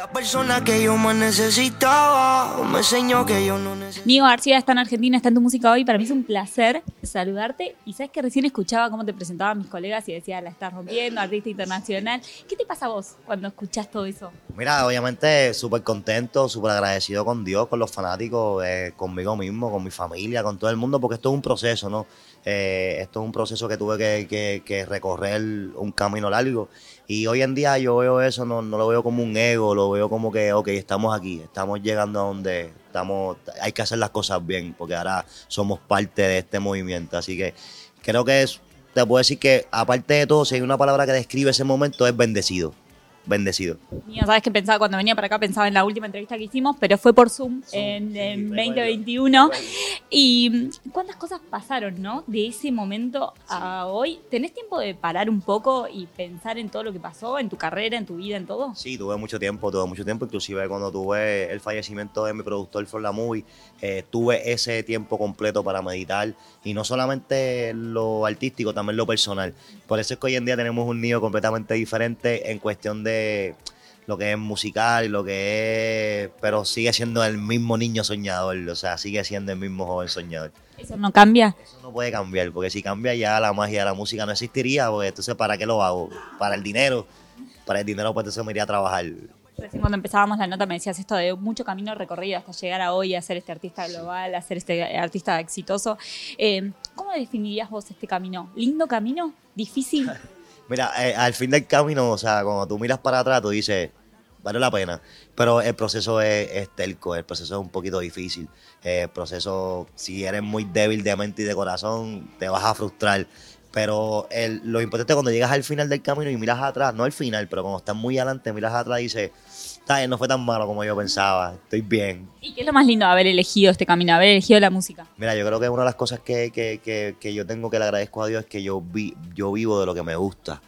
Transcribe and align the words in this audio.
La 0.00 0.12
persona 0.12 0.62
que 0.62 0.80
yo 0.80 0.96
más 0.96 1.16
necesitaba 1.16 2.62
me 2.62 2.78
enseñó 2.78 3.26
que 3.26 3.44
yo 3.44 3.58
no 3.58 3.74
necesitaba. 3.74 4.06
Nico 4.06 4.26
García 4.26 4.56
está 4.56 4.70
en 4.70 4.78
Argentina, 4.78 5.16
está 5.16 5.30
en 5.30 5.34
tu 5.34 5.40
música 5.40 5.72
hoy. 5.72 5.84
Para 5.84 5.98
mí 5.98 6.04
es 6.04 6.12
un 6.12 6.22
placer 6.22 6.84
saludarte. 7.02 7.74
Y 7.84 7.94
sabes 7.94 8.12
que 8.12 8.22
recién 8.22 8.44
escuchaba 8.44 8.90
cómo 8.90 9.04
te 9.04 9.12
presentaban 9.12 9.58
mis 9.58 9.66
colegas 9.66 10.08
y 10.08 10.12
decía, 10.12 10.40
la 10.40 10.50
estás 10.50 10.72
rompiendo, 10.72 11.20
artista 11.20 11.50
internacional. 11.50 12.22
¿Qué 12.48 12.54
te 12.54 12.64
pasa 12.64 12.86
a 12.86 12.90
vos 12.90 13.16
cuando 13.26 13.48
escuchás 13.48 13.90
todo 13.90 14.06
eso? 14.06 14.30
Mira, 14.56 14.86
obviamente 14.86 15.52
súper 15.52 15.82
contento, 15.82 16.48
súper 16.48 16.70
agradecido 16.70 17.24
con 17.24 17.44
Dios, 17.44 17.66
con 17.66 17.80
los 17.80 17.90
fanáticos, 17.90 18.64
eh, 18.64 18.92
conmigo 18.96 19.36
mismo, 19.36 19.68
con 19.68 19.82
mi 19.82 19.90
familia, 19.90 20.44
con 20.44 20.60
todo 20.60 20.70
el 20.70 20.76
mundo, 20.76 21.00
porque 21.00 21.16
esto 21.16 21.30
es 21.30 21.34
un 21.34 21.42
proceso, 21.42 21.90
¿no? 21.90 22.06
Eh, 22.50 23.02
esto 23.02 23.20
es 23.20 23.26
un 23.26 23.32
proceso 23.32 23.68
que 23.68 23.76
tuve 23.76 23.98
que, 24.26 24.86
recorrer 24.88 25.42
un 25.76 25.92
camino 25.92 26.30
largo. 26.30 26.70
Y 27.06 27.26
hoy 27.26 27.42
en 27.42 27.54
día 27.54 27.76
yo 27.76 27.98
veo 27.98 28.22
eso, 28.22 28.46
no, 28.46 28.62
no 28.62 28.78
lo 28.78 28.88
veo 28.88 29.02
como 29.02 29.22
un 29.22 29.36
ego, 29.36 29.74
lo 29.74 29.90
veo 29.90 30.08
como 30.08 30.32
que, 30.32 30.54
ok, 30.54 30.68
estamos 30.68 31.14
aquí, 31.14 31.42
estamos 31.42 31.82
llegando 31.82 32.20
a 32.20 32.22
donde 32.22 32.72
estamos, 32.86 33.36
hay 33.60 33.72
que 33.72 33.82
hacer 33.82 33.98
las 33.98 34.08
cosas 34.08 34.46
bien, 34.46 34.74
porque 34.78 34.94
ahora 34.94 35.26
somos 35.46 35.78
parte 35.78 36.22
de 36.22 36.38
este 36.38 36.58
movimiento. 36.58 37.18
Así 37.18 37.36
que 37.36 37.52
creo 38.02 38.24
que 38.24 38.46
te 38.94 39.04
puedo 39.04 39.18
decir 39.18 39.38
que 39.38 39.66
aparte 39.70 40.14
de 40.14 40.26
todo, 40.26 40.46
si 40.46 40.54
hay 40.54 40.62
una 40.62 40.78
palabra 40.78 41.04
que 41.04 41.12
describe 41.12 41.50
ese 41.50 41.64
momento, 41.64 42.06
es 42.06 42.16
bendecido. 42.16 42.72
Bendecido. 43.28 43.76
Nico, 44.06 44.24
sabes 44.24 44.42
que 44.42 44.50
pensaba 44.50 44.78
cuando 44.78 44.96
venía 44.96 45.14
para 45.14 45.26
acá, 45.26 45.38
pensaba 45.38 45.68
en 45.68 45.74
la 45.74 45.84
última 45.84 46.06
entrevista 46.06 46.38
que 46.38 46.44
hicimos, 46.44 46.76
pero 46.80 46.96
fue 46.96 47.12
por 47.12 47.28
Zoom, 47.28 47.60
en, 47.72 48.12
sí, 48.12 48.18
en 48.18 48.50
recuerdo. 48.50 48.80
2021. 48.80 49.50
Y 50.08 50.50
mm, 50.50 50.90
cuántas 50.90 51.16
cosas 51.16 51.40
pasaron, 51.50 52.00
¿no? 52.00 52.24
De 52.26 52.46
ese 52.46 52.72
momento 52.72 53.34
a 53.48 53.86
hoy. 53.86 54.18
¿Tenés 54.30 54.54
tiempo 54.54 54.80
de 54.80 54.94
parar 54.94 55.28
un 55.28 55.42
poco 55.42 55.86
y 55.92 56.06
pensar 56.06 56.56
en 56.56 56.70
todo 56.70 56.84
lo 56.84 56.92
que 56.92 57.00
pasó, 57.00 57.38
en 57.38 57.50
tu 57.50 57.58
carrera, 57.58 57.98
en 57.98 58.06
tu 58.06 58.16
vida, 58.16 58.38
en 58.38 58.46
todo? 58.46 58.74
Sí, 58.74 58.96
tuve 58.96 59.18
mucho 59.18 59.38
tiempo, 59.38 59.70
tuve 59.70 59.86
mucho 59.86 60.06
tiempo, 60.06 60.24
inclusive 60.24 60.66
cuando 60.66 60.90
tuve 60.90 61.52
el 61.52 61.60
fallecimiento 61.60 62.24
de 62.24 62.32
mi 62.32 62.42
productor 62.42 62.86
For 62.86 63.02
la 63.02 63.12
Movie, 63.12 63.44
eh, 63.82 64.04
tuve 64.08 64.50
ese 64.50 64.82
tiempo 64.82 65.18
completo 65.18 65.62
para 65.62 65.82
meditar 65.82 66.34
y 66.64 66.72
no 66.72 66.82
solamente 66.82 67.74
lo 67.74 68.24
artístico, 68.24 68.72
también 68.72 68.96
lo 68.96 69.06
personal. 69.06 69.52
Por 69.86 70.00
eso 70.00 70.14
es 70.14 70.20
que 70.20 70.26
hoy 70.26 70.36
en 70.36 70.46
día 70.46 70.56
tenemos 70.56 70.88
un 70.88 71.00
nido 71.00 71.20
completamente 71.20 71.74
diferente 71.74 72.50
en 72.50 72.58
cuestión 72.58 73.04
de 73.04 73.17
lo 74.08 74.16
que 74.16 74.32
es 74.32 74.38
musical 74.38 75.04
y 75.04 75.08
lo 75.08 75.22
que 75.22 76.24
es, 76.24 76.30
pero 76.40 76.64
sigue 76.64 76.92
siendo 76.94 77.22
el 77.22 77.36
mismo 77.36 77.76
niño 77.76 78.02
soñador, 78.04 78.56
o 78.56 78.74
sea, 78.74 78.96
sigue 78.96 79.22
siendo 79.22 79.52
el 79.52 79.58
mismo 79.58 79.84
joven 79.84 80.08
soñador. 80.08 80.50
¿Eso 80.78 80.96
no 80.96 81.12
cambia? 81.12 81.54
Eso 81.62 81.78
no 81.82 81.92
puede 81.92 82.10
cambiar, 82.10 82.50
porque 82.50 82.70
si 82.70 82.82
cambia 82.82 83.14
ya 83.14 83.38
la 83.38 83.52
magia 83.52 83.80
de 83.80 83.84
la 83.84 83.92
música 83.92 84.24
no 84.24 84.32
existiría, 84.32 84.88
porque 84.90 85.08
entonces 85.08 85.34
¿para 85.34 85.58
qué 85.58 85.66
lo 85.66 85.82
hago? 85.82 86.08
Para 86.38 86.54
el 86.54 86.62
dinero, 86.62 87.06
para 87.66 87.80
el 87.80 87.86
dinero 87.86 88.14
pues 88.14 88.24
entonces 88.24 88.42
me 88.46 88.52
iría 88.52 88.62
a 88.62 88.66
trabajar. 88.66 89.04
Recién 89.58 89.80
cuando 89.80 89.96
empezábamos 89.96 90.38
la 90.38 90.46
nota 90.46 90.64
me 90.64 90.74
decías 90.74 90.98
esto 90.98 91.14
de 91.14 91.34
mucho 91.34 91.64
camino 91.64 91.94
recorrido 91.94 92.38
hasta 92.38 92.52
llegar 92.52 92.80
a 92.80 92.94
hoy 92.94 93.14
a 93.14 93.20
ser 93.20 93.36
este 93.36 93.52
artista 93.52 93.86
global, 93.88 94.34
a 94.34 94.40
ser 94.40 94.56
este 94.56 94.96
artista 94.96 95.38
exitoso. 95.38 95.98
Eh, 96.38 96.72
¿Cómo 96.94 97.12
definirías 97.12 97.68
vos 97.68 97.90
este 97.90 98.06
camino? 98.06 98.50
¿Lindo 98.54 98.86
camino? 98.86 99.34
¿Difícil? 99.54 100.10
Mira, 100.68 100.92
eh, 100.98 101.14
al 101.14 101.34
fin 101.34 101.50
del 101.50 101.66
camino, 101.66 102.10
o 102.10 102.18
sea, 102.18 102.42
cuando 102.44 102.66
tú 102.66 102.78
miras 102.78 102.98
para 102.98 103.20
atrás, 103.20 103.40
tú 103.40 103.48
dices, 103.48 103.90
vale 104.42 104.58
la 104.58 104.70
pena. 104.70 105.00
Pero 105.34 105.60
el 105.60 105.74
proceso 105.74 106.20
es, 106.20 106.50
es 106.52 106.68
telco, 106.74 107.14
el 107.14 107.24
proceso 107.24 107.54
es 107.54 107.60
un 107.60 107.70
poquito 107.70 107.98
difícil. 108.00 108.48
Eh, 108.82 109.02
el 109.02 109.08
proceso, 109.08 109.88
si 109.94 110.24
eres 110.24 110.42
muy 110.42 110.64
débil 110.64 111.02
de 111.02 111.16
mente 111.16 111.42
y 111.42 111.44
de 111.44 111.54
corazón, 111.54 112.30
te 112.38 112.48
vas 112.48 112.64
a 112.64 112.74
frustrar. 112.74 113.26
Pero 113.72 114.26
el- 114.30 114.60
lo 114.64 114.80
importante 114.80 115.12
es 115.12 115.14
cuando 115.14 115.30
llegas 115.30 115.50
al 115.52 115.62
final 115.62 115.88
del 115.88 116.00
camino 116.02 116.30
y 116.30 116.36
miras 116.36 116.58
atrás, 116.62 116.94
no 116.94 117.04
al 117.04 117.12
final, 117.12 117.48
pero 117.48 117.62
cuando 117.62 117.78
estás 117.78 117.94
muy 117.94 118.18
adelante, 118.18 118.52
miras 118.52 118.72
atrás 118.74 119.00
y 119.00 119.04
dices, 119.04 119.30
está 119.78 119.98
bien, 119.98 120.08
no 120.10 120.16
fue 120.18 120.26
tan 120.26 120.40
malo 120.40 120.66
como 120.66 120.82
yo 120.84 120.96
pensaba, 120.96 121.52
estoy 121.54 121.82
bien. 121.82 122.28
¿Y 122.40 122.54
qué 122.54 122.62
es 122.62 122.66
lo 122.66 122.72
más 122.72 122.86
lindo 122.86 123.04
de 123.06 123.12
haber 123.12 123.26
elegido 123.26 123.70
este 123.70 123.84
camino, 123.84 124.14
haber 124.14 124.30
elegido 124.30 124.58
la 124.58 124.70
música? 124.70 125.06
Mira, 125.18 125.34
yo 125.36 125.44
creo 125.46 125.60
que 125.60 125.68
una 125.68 125.82
de 125.82 125.86
las 125.86 125.94
cosas 125.96 126.20
que, 126.20 126.50
que, 126.50 126.80
que, 126.82 127.16
que 127.20 127.34
yo 127.34 127.46
tengo 127.46 127.68
que 127.70 127.78
le 127.78 127.84
agradezco 127.84 128.22
a 128.22 128.26
Dios 128.26 128.40
es 128.44 128.46
que 128.48 128.62
yo, 128.62 128.80
vi, 128.80 129.14
yo 129.34 129.52
vivo 129.52 129.78
de 129.80 129.86
lo 129.86 129.94
que 129.94 130.02
me 130.02 130.16
gusta. 130.16 130.62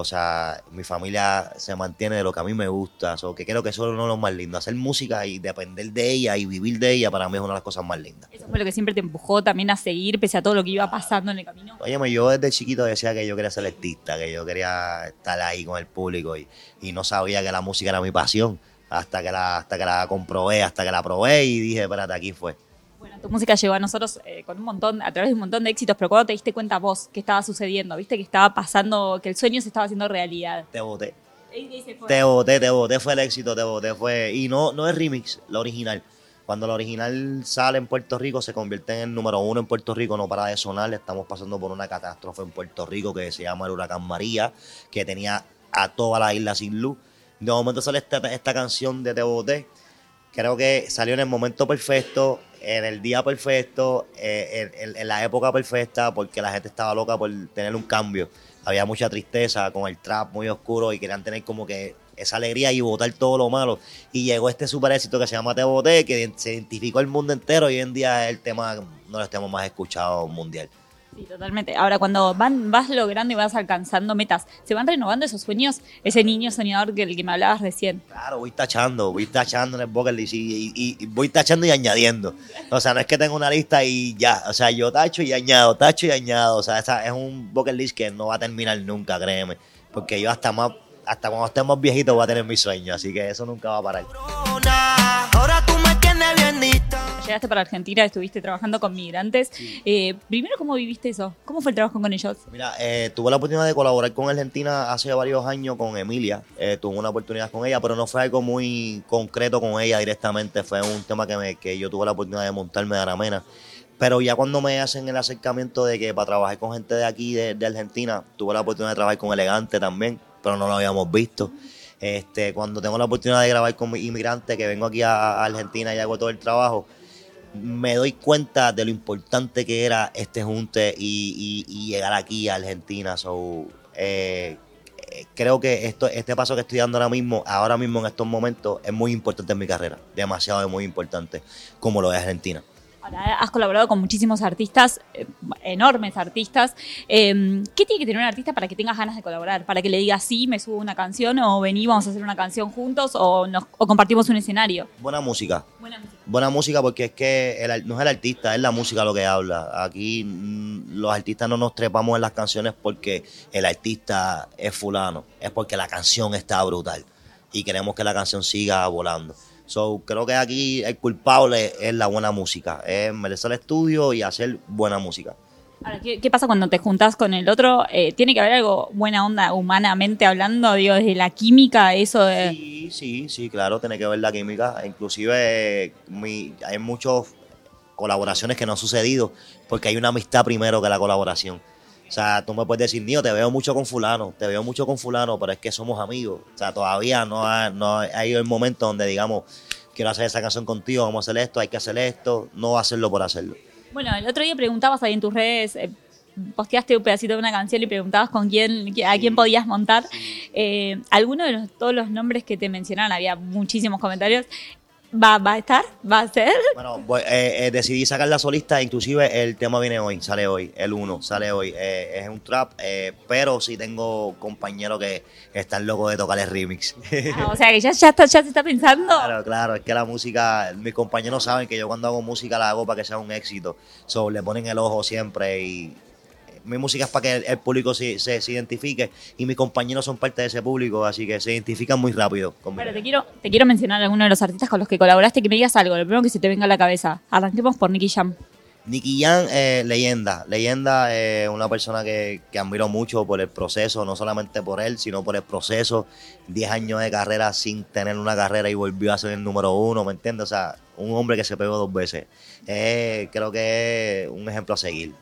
O 0.00 0.04
sea, 0.04 0.62
mi 0.72 0.84
familia 0.84 1.52
se 1.56 1.74
mantiene 1.76 2.16
de 2.16 2.22
lo 2.22 2.32
que 2.32 2.40
a 2.40 2.44
mí 2.44 2.54
me 2.54 2.68
gusta. 2.68 3.16
O 3.22 3.34
que 3.34 3.44
creo 3.44 3.62
que 3.62 3.70
eso 3.70 3.86
es 3.86 3.92
uno 3.92 4.02
de 4.02 4.08
los 4.08 4.18
más 4.18 4.34
lindos. 4.34 4.58
Hacer 4.58 4.74
música 4.74 5.26
y 5.26 5.38
depender 5.38 5.92
de 5.92 6.10
ella 6.10 6.36
y 6.36 6.46
vivir 6.46 6.78
de 6.78 6.92
ella 6.92 7.10
para 7.10 7.28
mí 7.28 7.36
es 7.36 7.40
una 7.40 7.54
de 7.54 7.56
las 7.56 7.62
cosas 7.62 7.84
más 7.84 7.98
lindas. 7.98 8.30
¿Eso 8.32 8.46
fue 8.48 8.58
lo 8.58 8.64
que 8.64 8.72
siempre 8.72 8.94
te 8.94 9.00
empujó 9.00 9.42
también 9.42 9.70
a 9.70 9.76
seguir 9.76 10.20
pese 10.20 10.38
a 10.38 10.42
todo 10.42 10.54
lo 10.54 10.64
que 10.64 10.70
iba 10.70 10.90
pasando 10.90 11.30
en 11.30 11.40
el 11.40 11.44
camino? 11.44 11.76
Óyeme, 11.80 12.10
yo 12.10 12.28
desde 12.28 12.50
chiquito 12.50 12.84
decía 12.84 13.14
que 13.14 13.26
yo 13.26 13.36
quería 13.36 13.50
ser 13.50 13.66
artista, 13.66 14.16
que 14.18 14.32
yo 14.32 14.44
quería 14.44 15.06
estar 15.06 15.40
ahí 15.40 15.64
con 15.64 15.78
el 15.78 15.86
público 15.86 16.36
y, 16.36 16.46
y 16.80 16.92
no 16.92 17.04
sabía 17.04 17.42
que 17.42 17.52
la 17.52 17.60
música 17.60 17.90
era 17.90 18.00
mi 18.00 18.10
pasión. 18.10 18.58
Hasta 18.88 19.20
que, 19.20 19.32
la, 19.32 19.56
hasta 19.56 19.76
que 19.78 19.84
la 19.84 20.06
comprobé, 20.08 20.62
hasta 20.62 20.84
que 20.84 20.92
la 20.92 21.02
probé 21.02 21.44
y 21.44 21.58
dije, 21.58 21.82
espérate, 21.82 22.12
aquí 22.12 22.32
fue. 22.32 22.56
Bueno, 22.98 23.18
tu 23.20 23.28
música 23.28 23.54
llegó 23.54 23.74
a 23.74 23.78
nosotros 23.78 24.20
eh, 24.24 24.42
con 24.44 24.58
un 24.58 24.64
montón, 24.64 25.02
a 25.02 25.12
través 25.12 25.30
de 25.30 25.34
un 25.34 25.40
montón 25.40 25.64
de 25.64 25.70
éxitos, 25.70 25.96
pero 25.96 26.08
¿cuándo 26.08 26.26
te 26.26 26.32
diste 26.32 26.52
cuenta 26.52 26.78
vos 26.78 27.08
qué 27.12 27.20
estaba 27.20 27.42
sucediendo? 27.42 27.96
¿Viste 27.96 28.16
que 28.16 28.22
estaba 28.22 28.54
pasando, 28.54 29.20
que 29.22 29.28
el 29.28 29.36
sueño 29.36 29.60
se 29.60 29.68
estaba 29.68 29.84
haciendo 29.84 30.08
realidad? 30.08 30.64
Te 30.72 30.80
fue. 30.80 31.14
Te 32.06 32.22
voté, 32.22 32.60
te 32.60 32.70
voté, 32.70 33.00
fue 33.00 33.14
el 33.14 33.20
éxito, 33.20 33.54
te 33.54 33.62
voté, 33.62 33.94
fue. 33.94 34.32
Y 34.34 34.48
no, 34.48 34.72
no 34.72 34.88
es 34.88 34.94
remix, 34.94 35.40
la 35.48 35.60
original. 35.60 36.02
Cuando 36.44 36.66
la 36.66 36.74
original 36.74 37.42
sale 37.44 37.78
en 37.78 37.86
Puerto 37.86 38.18
Rico, 38.18 38.42
se 38.42 38.52
convierte 38.52 38.94
en 38.94 39.08
el 39.08 39.14
número 39.14 39.40
uno 39.40 39.60
en 39.60 39.66
Puerto 39.66 39.94
Rico, 39.94 40.16
no 40.16 40.28
para 40.28 40.46
de 40.46 40.56
sonar. 40.56 40.92
Estamos 40.92 41.26
pasando 41.26 41.58
por 41.58 41.72
una 41.72 41.88
catástrofe 41.88 42.42
en 42.42 42.50
Puerto 42.50 42.86
Rico 42.86 43.12
que 43.12 43.32
se 43.32 43.42
llama 43.42 43.66
el 43.66 43.72
huracán 43.72 44.06
María, 44.06 44.52
que 44.90 45.04
tenía 45.04 45.44
a 45.72 45.88
toda 45.88 46.20
la 46.20 46.34
isla 46.34 46.54
sin 46.54 46.80
luz. 46.80 46.98
De 47.40 47.50
momento 47.50 47.82
sale 47.82 47.98
esta, 47.98 48.18
esta 48.32 48.54
canción 48.54 49.02
de 49.02 49.14
Te 49.14 49.22
Boté. 49.22 49.66
Creo 50.32 50.56
que 50.56 50.86
salió 50.88 51.14
en 51.14 51.20
el 51.20 51.26
momento 51.26 51.66
perfecto, 51.66 52.38
en 52.60 52.84
el 52.84 53.02
día 53.02 53.22
perfecto, 53.22 54.06
eh, 54.16 54.70
en, 54.80 54.96
en- 54.96 55.08
la 55.08 55.22
época 55.24 55.52
perfecta, 55.52 56.12
porque 56.14 56.40
la 56.42 56.52
gente 56.52 56.68
estaba 56.68 56.94
loca 56.94 57.16
por 57.18 57.30
tener 57.54 57.74
un 57.76 57.82
cambio. 57.82 58.28
Había 58.64 58.84
mucha 58.84 59.08
tristeza 59.08 59.70
con 59.70 59.88
el 59.88 59.96
trap 59.98 60.32
muy 60.32 60.48
oscuro 60.48 60.92
y 60.92 60.98
querían 60.98 61.22
tener 61.22 61.44
como 61.44 61.66
que 61.66 61.94
esa 62.16 62.36
alegría 62.36 62.72
y 62.72 62.80
votar 62.80 63.12
todo 63.12 63.38
lo 63.38 63.50
malo. 63.50 63.78
Y 64.12 64.24
llegó 64.24 64.48
este 64.48 64.66
super 64.66 64.90
éxito 64.92 65.18
que 65.18 65.26
se 65.26 65.36
llama 65.36 65.54
Te 65.54 65.62
Boté, 65.64 66.04
que 66.04 66.32
se 66.36 66.54
identificó 66.54 67.00
el 67.00 67.06
mundo 67.06 67.32
entero 67.32 67.70
y 67.70 67.74
hoy 67.74 67.80
en 67.80 67.92
día 67.92 68.24
es 68.24 68.30
el 68.30 68.40
tema, 68.40 68.74
uno 68.78 69.18
de 69.18 69.22
los 69.22 69.30
temas 69.30 69.50
más 69.50 69.64
escuchados 69.66 70.28
mundial. 70.30 70.68
Sí, 71.16 71.22
totalmente. 71.24 71.74
Ahora, 71.74 71.98
cuando 71.98 72.34
van, 72.34 72.70
vas 72.70 72.90
logrando 72.90 73.32
y 73.32 73.36
vas 73.36 73.54
alcanzando 73.54 74.14
metas, 74.14 74.46
¿se 74.64 74.74
van 74.74 74.86
renovando 74.86 75.24
esos 75.24 75.40
sueños? 75.40 75.80
Ese 76.04 76.22
niño 76.22 76.50
soñador 76.50 76.94
que 76.94 77.04
el 77.04 77.16
que 77.16 77.24
me 77.24 77.32
hablabas 77.32 77.62
recién. 77.62 78.02
Claro, 78.08 78.38
voy 78.40 78.50
tachando, 78.50 79.12
voy 79.12 79.24
tachando 79.26 79.78
en 79.78 79.80
el 79.82 79.86
bucket 79.86 80.14
list 80.14 80.34
y, 80.34 80.72
y- 80.74 80.96
y 81.00 81.06
voy 81.06 81.30
tachando 81.30 81.64
y 81.66 81.70
añadiendo. 81.70 82.34
O 82.70 82.78
sea, 82.80 82.92
no 82.92 83.00
es 83.00 83.06
que 83.06 83.16
tenga 83.16 83.34
una 83.34 83.48
lista 83.48 83.82
y 83.82 84.14
ya. 84.18 84.42
O 84.46 84.52
sea, 84.52 84.70
yo 84.70 84.92
tacho 84.92 85.22
y 85.22 85.32
añado, 85.32 85.74
tacho 85.74 86.06
y 86.06 86.10
añado. 86.10 86.58
O 86.58 86.62
sea, 86.62 86.78
esa 86.78 87.04
es 87.06 87.12
un 87.12 87.52
bucket 87.54 87.74
list 87.74 87.96
que 87.96 88.10
no 88.10 88.26
va 88.26 88.34
a 88.34 88.38
terminar 88.38 88.78
nunca, 88.80 89.18
créeme. 89.18 89.56
Porque 89.94 90.20
yo 90.20 90.30
hasta 90.30 90.52
más, 90.52 90.72
hasta 91.06 91.30
cuando 91.30 91.46
esté 91.46 91.62
más 91.62 91.80
viejito 91.80 92.14
voy 92.14 92.24
a 92.24 92.26
tener 92.26 92.44
mis 92.44 92.60
sueños. 92.60 92.96
Así 92.96 93.14
que 93.14 93.30
eso 93.30 93.46
nunca 93.46 93.70
va 93.70 93.78
a 93.78 93.82
parar. 93.82 94.04
Llegaste 97.26 97.48
para 97.48 97.62
Argentina, 97.62 98.04
estuviste 98.04 98.40
trabajando 98.40 98.78
con 98.78 98.94
migrantes. 98.94 99.50
Eh, 99.84 100.14
primero, 100.28 100.54
¿cómo 100.56 100.74
viviste 100.74 101.08
eso? 101.08 101.34
¿Cómo 101.44 101.60
fue 101.60 101.72
el 101.72 101.74
trabajo 101.74 102.00
con 102.00 102.12
ellos? 102.12 102.36
Mira, 102.52 102.74
eh, 102.78 103.10
tuve 103.16 103.30
la 103.30 103.36
oportunidad 103.38 103.66
de 103.66 103.74
colaborar 103.74 104.12
con 104.12 104.30
Argentina 104.30 104.92
hace 104.92 105.12
varios 105.12 105.44
años 105.44 105.74
con 105.74 105.98
Emilia. 105.98 106.44
Eh, 106.56 106.78
tuve 106.80 106.96
una 106.96 107.08
oportunidad 107.08 107.50
con 107.50 107.66
ella, 107.66 107.80
pero 107.80 107.96
no 107.96 108.06
fue 108.06 108.22
algo 108.22 108.42
muy 108.42 109.02
concreto 109.08 109.60
con 109.60 109.80
ella 109.80 109.98
directamente. 109.98 110.62
Fue 110.62 110.80
un 110.82 111.02
tema 111.02 111.26
que, 111.26 111.36
me, 111.36 111.56
que 111.56 111.76
yo 111.76 111.90
tuve 111.90 112.06
la 112.06 112.12
oportunidad 112.12 112.44
de 112.44 112.52
montarme 112.52 112.94
de 112.94 113.02
Aramena. 113.02 113.42
Pero 113.98 114.20
ya 114.20 114.36
cuando 114.36 114.60
me 114.60 114.78
hacen 114.80 115.08
el 115.08 115.16
acercamiento 115.16 115.84
de 115.84 115.98
que 115.98 116.14
para 116.14 116.26
trabajar 116.26 116.58
con 116.58 116.74
gente 116.74 116.94
de 116.94 117.06
aquí, 117.06 117.34
de, 117.34 117.56
de 117.56 117.66
Argentina, 117.66 118.22
tuve 118.36 118.54
la 118.54 118.60
oportunidad 118.60 118.90
de 118.90 118.94
trabajar 118.94 119.18
con 119.18 119.32
Elegante 119.32 119.80
también, 119.80 120.20
pero 120.44 120.56
no 120.56 120.68
lo 120.68 120.74
habíamos 120.74 121.10
visto. 121.10 121.50
Este, 121.98 122.54
cuando 122.54 122.80
tengo 122.80 122.96
la 122.98 123.06
oportunidad 123.06 123.40
de 123.40 123.48
grabar 123.48 123.74
con 123.74 123.90
mi 123.90 123.98
inmigrante, 123.98 124.56
que 124.56 124.68
vengo 124.68 124.86
aquí 124.86 125.02
a, 125.02 125.40
a 125.40 125.44
Argentina 125.46 125.92
y 125.92 125.98
hago 125.98 126.18
todo 126.18 126.28
el 126.28 126.38
trabajo, 126.38 126.86
me 127.62 127.94
doy 127.96 128.12
cuenta 128.12 128.72
de 128.72 128.84
lo 128.84 128.90
importante 128.90 129.64
que 129.64 129.84
era 129.84 130.10
este 130.14 130.42
junte 130.42 130.94
y, 130.96 131.64
llegar 131.88 132.12
aquí 132.12 132.48
a 132.48 132.56
Argentina. 132.56 133.16
So, 133.16 133.66
eh, 133.94 134.56
creo 135.34 135.60
que 135.60 135.86
esto, 135.86 136.08
este 136.08 136.36
paso 136.36 136.54
que 136.54 136.62
estoy 136.62 136.78
dando 136.78 136.98
ahora 136.98 137.08
mismo, 137.08 137.42
ahora 137.46 137.76
mismo 137.76 138.00
en 138.00 138.06
estos 138.06 138.26
momentos, 138.26 138.80
es 138.84 138.92
muy 138.92 139.12
importante 139.12 139.52
en 139.52 139.58
mi 139.58 139.66
carrera. 139.66 139.98
Demasiado 140.14 140.68
muy 140.68 140.84
importante, 140.84 141.42
como 141.80 142.02
lo 142.02 142.12
es 142.12 142.18
Argentina. 142.18 142.62
Ahora 143.06 143.36
has 143.36 143.52
colaborado 143.52 143.86
con 143.86 144.00
muchísimos 144.00 144.42
artistas, 144.42 145.00
eh, 145.14 145.26
enormes 145.62 146.16
artistas. 146.16 146.74
Eh, 147.08 147.62
¿Qué 147.76 147.86
tiene 147.86 148.00
que 148.00 148.06
tener 148.06 148.16
un 148.16 148.26
artista 148.26 148.52
para 148.52 148.66
que 148.66 148.74
tengas 148.74 148.98
ganas 148.98 149.14
de 149.14 149.22
colaborar? 149.22 149.64
Para 149.64 149.80
que 149.80 149.88
le 149.88 149.98
digas, 149.98 150.24
sí, 150.24 150.48
me 150.48 150.58
subo 150.58 150.78
una 150.78 150.96
canción, 150.96 151.38
o 151.38 151.60
vení, 151.60 151.86
vamos 151.86 152.04
a 152.08 152.10
hacer 152.10 152.22
una 152.22 152.34
canción 152.34 152.70
juntos, 152.72 153.12
o, 153.14 153.46
nos, 153.46 153.64
o 153.78 153.86
compartimos 153.86 154.28
un 154.28 154.36
escenario. 154.36 154.88
Buena 154.98 155.20
música. 155.20 155.64
Buena 155.78 156.00
música. 156.00 156.22
Buena 156.26 156.50
música 156.50 156.82
porque 156.82 157.04
es 157.04 157.12
que 157.12 157.64
el 157.64 157.86
no 157.86 157.94
es 157.94 158.00
el 158.00 158.08
artista, 158.08 158.56
es 158.56 158.60
la 158.60 158.72
música 158.72 159.04
lo 159.04 159.14
que 159.14 159.24
habla. 159.24 159.84
Aquí 159.84 160.24
mm, 160.24 160.96
los 160.96 161.14
artistas 161.14 161.48
no 161.48 161.56
nos 161.56 161.76
trepamos 161.76 162.16
en 162.16 162.22
las 162.22 162.32
canciones 162.32 162.74
porque 162.74 163.22
el 163.52 163.66
artista 163.66 164.48
es 164.58 164.74
fulano, 164.74 165.24
es 165.38 165.52
porque 165.52 165.76
la 165.76 165.86
canción 165.86 166.34
está 166.34 166.62
brutal. 166.64 167.04
y 167.52 167.62
queremos 167.62 167.94
que 167.94 168.02
la 168.02 168.12
canción 168.12 168.42
siga 168.42 168.86
volando. 168.88 169.34
So, 169.66 170.00
creo 170.04 170.24
que 170.26 170.34
aquí 170.34 170.82
el 170.84 170.96
culpable 170.96 171.72
es 171.80 171.92
la 171.94 172.06
buena 172.06 172.30
música, 172.30 172.82
es 172.86 173.12
merecer 173.12 173.52
el 173.52 173.58
estudio 173.58 174.12
y 174.12 174.22
hacer 174.22 174.58
buena 174.68 174.98
música. 174.98 175.34
Ahora, 175.84 176.00
¿qué, 176.00 176.20
qué 176.20 176.30
pasa 176.30 176.46
cuando 176.46 176.68
te 176.68 176.78
juntás 176.78 177.16
con 177.16 177.34
el 177.34 177.48
otro? 177.48 177.84
Eh, 177.92 178.12
¿Tiene 178.12 178.32
que 178.32 178.40
haber 178.40 178.52
algo 178.54 178.88
buena 178.92 179.26
onda 179.26 179.52
humanamente 179.52 180.24
hablando, 180.24 180.72
digo, 180.74 180.94
desde 180.94 181.14
la 181.14 181.30
química, 181.30 181.94
eso 181.94 182.24
de... 182.24 182.50
Sí, 182.50 182.88
sí, 182.90 183.28
sí, 183.28 183.50
claro, 183.50 183.78
tiene 183.78 183.98
que 183.98 184.06
ver 184.06 184.18
la 184.20 184.32
química. 184.32 184.82
Inclusive 184.86 185.92
mi- 186.08 186.54
hay 186.64 186.78
muchas 186.78 187.34
colaboraciones 187.94 188.56
que 188.56 188.66
no 188.66 188.72
han 188.72 188.78
sucedido 188.78 189.32
porque 189.68 189.88
hay 189.88 189.96
una 189.96 190.08
amistad 190.08 190.44
primero 190.44 190.80
que 190.82 190.88
la 190.88 190.98
colaboración. 190.98 191.60
O 192.08 192.12
sea, 192.12 192.44
tú 192.46 192.54
me 192.54 192.64
puedes 192.64 192.80
decir, 192.80 193.02
Nío, 193.02 193.22
te 193.22 193.32
veo 193.32 193.50
mucho 193.50 193.74
con 193.74 193.84
fulano, 193.84 194.32
te 194.38 194.46
veo 194.46 194.62
mucho 194.62 194.86
con 194.86 194.96
fulano, 194.96 195.38
pero 195.38 195.52
es 195.52 195.58
que 195.58 195.72
somos 195.72 195.98
amigos. 196.00 196.40
O 196.54 196.58
sea, 196.58 196.72
todavía 196.72 197.24
no 197.24 197.46
ha, 197.46 197.70
no 197.70 197.98
ha 197.98 198.26
ido 198.26 198.38
el 198.38 198.46
momento 198.46 198.86
donde 198.86 199.06
digamos, 199.06 199.42
quiero 199.94 200.10
hacer 200.10 200.24
esa 200.26 200.40
canción 200.40 200.64
contigo, 200.64 201.04
vamos 201.04 201.26
a 201.26 201.30
hacer 201.32 201.42
esto, 201.42 201.58
hay 201.60 201.68
que 201.68 201.76
hacer 201.76 201.98
esto, 201.98 202.48
no 202.54 202.78
hacerlo 202.78 203.10
por 203.10 203.22
hacerlo. 203.22 203.56
Bueno, 203.92 204.14
el 204.14 204.26
otro 204.26 204.44
día 204.44 204.54
preguntabas 204.54 205.02
ahí 205.02 205.14
en 205.14 205.20
tus 205.20 205.32
redes, 205.34 205.74
eh, 205.76 205.90
posteaste 206.54 206.94
un 206.96 207.02
pedacito 207.02 207.32
de 207.32 207.38
una 207.38 207.50
canción 207.50 207.82
y 207.82 207.86
preguntabas 207.86 208.28
con 208.28 208.48
quién, 208.50 208.94
a 209.06 209.18
quién 209.18 209.34
podías 209.34 209.66
montar. 209.66 210.04
Eh, 210.52 211.00
alguno 211.10 211.44
de 211.44 211.52
los- 211.52 211.70
todos 211.78 211.94
los 211.94 212.10
nombres 212.10 212.44
que 212.44 212.56
te 212.58 212.68
mencionaron, 212.68 213.10
había 213.12 213.36
muchísimos 213.36 213.98
comentarios. 214.00 214.44
¿Va, 215.12 215.38
va 215.38 215.52
a 215.54 215.58
estar? 215.58 215.84
¿Va 216.10 216.20
a 216.20 216.28
ser? 216.28 216.52
Bueno, 216.74 216.98
voy- 217.00 217.22
eh, 217.26 217.66
eh, 217.66 217.70
decidí 217.70 218.04
sacar 218.04 218.28
la 218.28 218.38
solista, 218.38 218.82
inclusive 218.82 219.42
el 219.42 219.56
tema 219.56 219.80
viene 219.80 219.98
hoy, 219.98 220.20
sale 220.20 220.46
hoy, 220.46 220.72
el 220.76 220.92
1 220.92 221.22
sale 221.22 221.52
hoy. 221.52 221.72
Eh, 221.76 222.20
es 222.22 222.28
un 222.28 222.40
trap, 222.40 222.72
eh, 222.78 223.12
pero 223.26 223.60
sí 223.60 223.76
tengo 223.76 224.34
compañeros 224.38 224.98
que 224.98 225.22
están 225.54 225.86
locos 225.86 226.10
de 226.10 226.16
tocar 226.16 226.38
el 226.38 226.50
remix. 226.50 226.94
Ah, 227.34 227.48
o 227.52 227.56
sea 227.56 227.70
que 227.70 227.80
ya, 227.80 227.92
ya, 227.92 228.08
está, 228.10 228.26
ya 228.26 228.42
se 228.42 228.48
está 228.48 228.62
pensando. 228.62 229.06
Claro, 229.06 229.44
claro, 229.44 229.74
es 229.76 229.82
que 229.82 229.94
la 229.94 230.04
música, 230.04 230.72
mis 230.76 230.92
compañeros 230.92 231.44
saben 231.44 231.66
que 231.68 231.78
yo 231.78 231.86
cuando 231.88 232.08
hago 232.08 232.20
música 232.20 232.58
la 232.58 232.70
hago 232.70 232.84
para 232.84 233.00
que 233.00 233.04
sea 233.04 233.18
un 233.18 233.30
éxito. 233.32 233.76
So, 234.06 234.28
le 234.28 234.42
ponen 234.42 234.66
el 234.66 234.76
ojo 234.78 235.02
siempre 235.02 235.62
y 235.62 235.96
mi 236.66 236.78
música 236.78 237.04
es 237.04 237.10
para 237.10 237.22
que 237.22 237.36
el, 237.36 237.44
el 237.46 237.58
público 237.58 237.94
se, 237.94 238.18
se- 238.18 238.40
se 238.40 238.52
identifique 238.52 239.10
y 239.38 239.46
mis 239.46 239.56
compañeros 239.56 240.04
son 240.04 240.16
parte 240.16 240.42
de 240.42 240.48
ese 240.48 240.60
público, 240.62 241.04
así 241.04 241.26
que 241.26 241.40
se 241.40 241.52
identifican 241.52 241.98
muy 241.98 242.12
rápido. 242.12 242.52
conmigo. 242.52 242.82
Bueno, 242.82 242.92
te 242.92 243.02
quiero, 243.02 243.24
te 243.42 243.50
quiero 243.50 243.64
mencionar 243.66 244.00
a 244.02 244.04
alguno 244.04 244.24
de 244.24 244.30
los 244.30 244.42
artistas 244.42 244.68
con 244.68 244.78
los 244.80 244.88
que 244.88 244.98
colaboraste, 244.98 245.40
que 245.42 245.48
me 245.48 245.54
digas 245.54 245.74
algo, 245.76 245.96
lo 245.96 246.02
primero 246.04 246.22
que 246.22 246.30
se 246.30 246.38
te 246.38 246.48
venga 246.48 246.64
a 246.64 246.68
la 246.68 246.76
cabeza. 246.78 247.22
Arranquemos 247.30 247.76
por 247.76 247.90
Nicky 247.90 248.08
Jam. 248.08 248.34
Nicky 248.88 249.20
Jam, 249.20 249.46
eh, 249.50 249.82
leyenda. 249.84 250.44
Leyenda 250.48 251.12
es 251.12 251.48
una 251.48 251.68
persona 251.68 252.04
que, 252.04 252.40
que 252.52 252.58
admiro 252.60 252.88
mucho 252.88 253.24
por 253.24 253.40
el 253.40 253.48
proceso, 253.48 254.04
no 254.04 254.14
solamente 254.14 254.62
por 254.62 254.80
él, 254.80 254.96
sino 254.98 255.24
por 255.24 255.34
el 255.34 255.42
proceso. 255.42 256.06
10 256.46 256.70
años 256.70 257.00
de 257.00 257.10
carrera 257.10 257.52
sin 257.52 257.82
tener 257.82 258.16
una 258.16 258.36
carrera 258.36 258.70
y 258.70 258.74
volvió 258.74 259.12
a 259.12 259.18
ser 259.18 259.32
el 259.32 259.42
número 259.42 259.72
uno, 259.72 260.04
¿me 260.04 260.12
entiendes? 260.12 260.44
O 260.44 260.46
sea, 260.46 260.76
un 260.98 261.12
hombre 261.16 261.36
que 261.36 261.42
se 261.42 261.56
pegó 261.56 261.76
dos 261.76 261.92
veces. 261.92 262.26
Eh, 262.68 263.28
creo 263.32 263.50
que 263.50 264.22
es 264.24 264.30
un 264.30 264.48
ejemplo 264.48 264.74
a 264.74 264.76
seguir. 264.76 265.14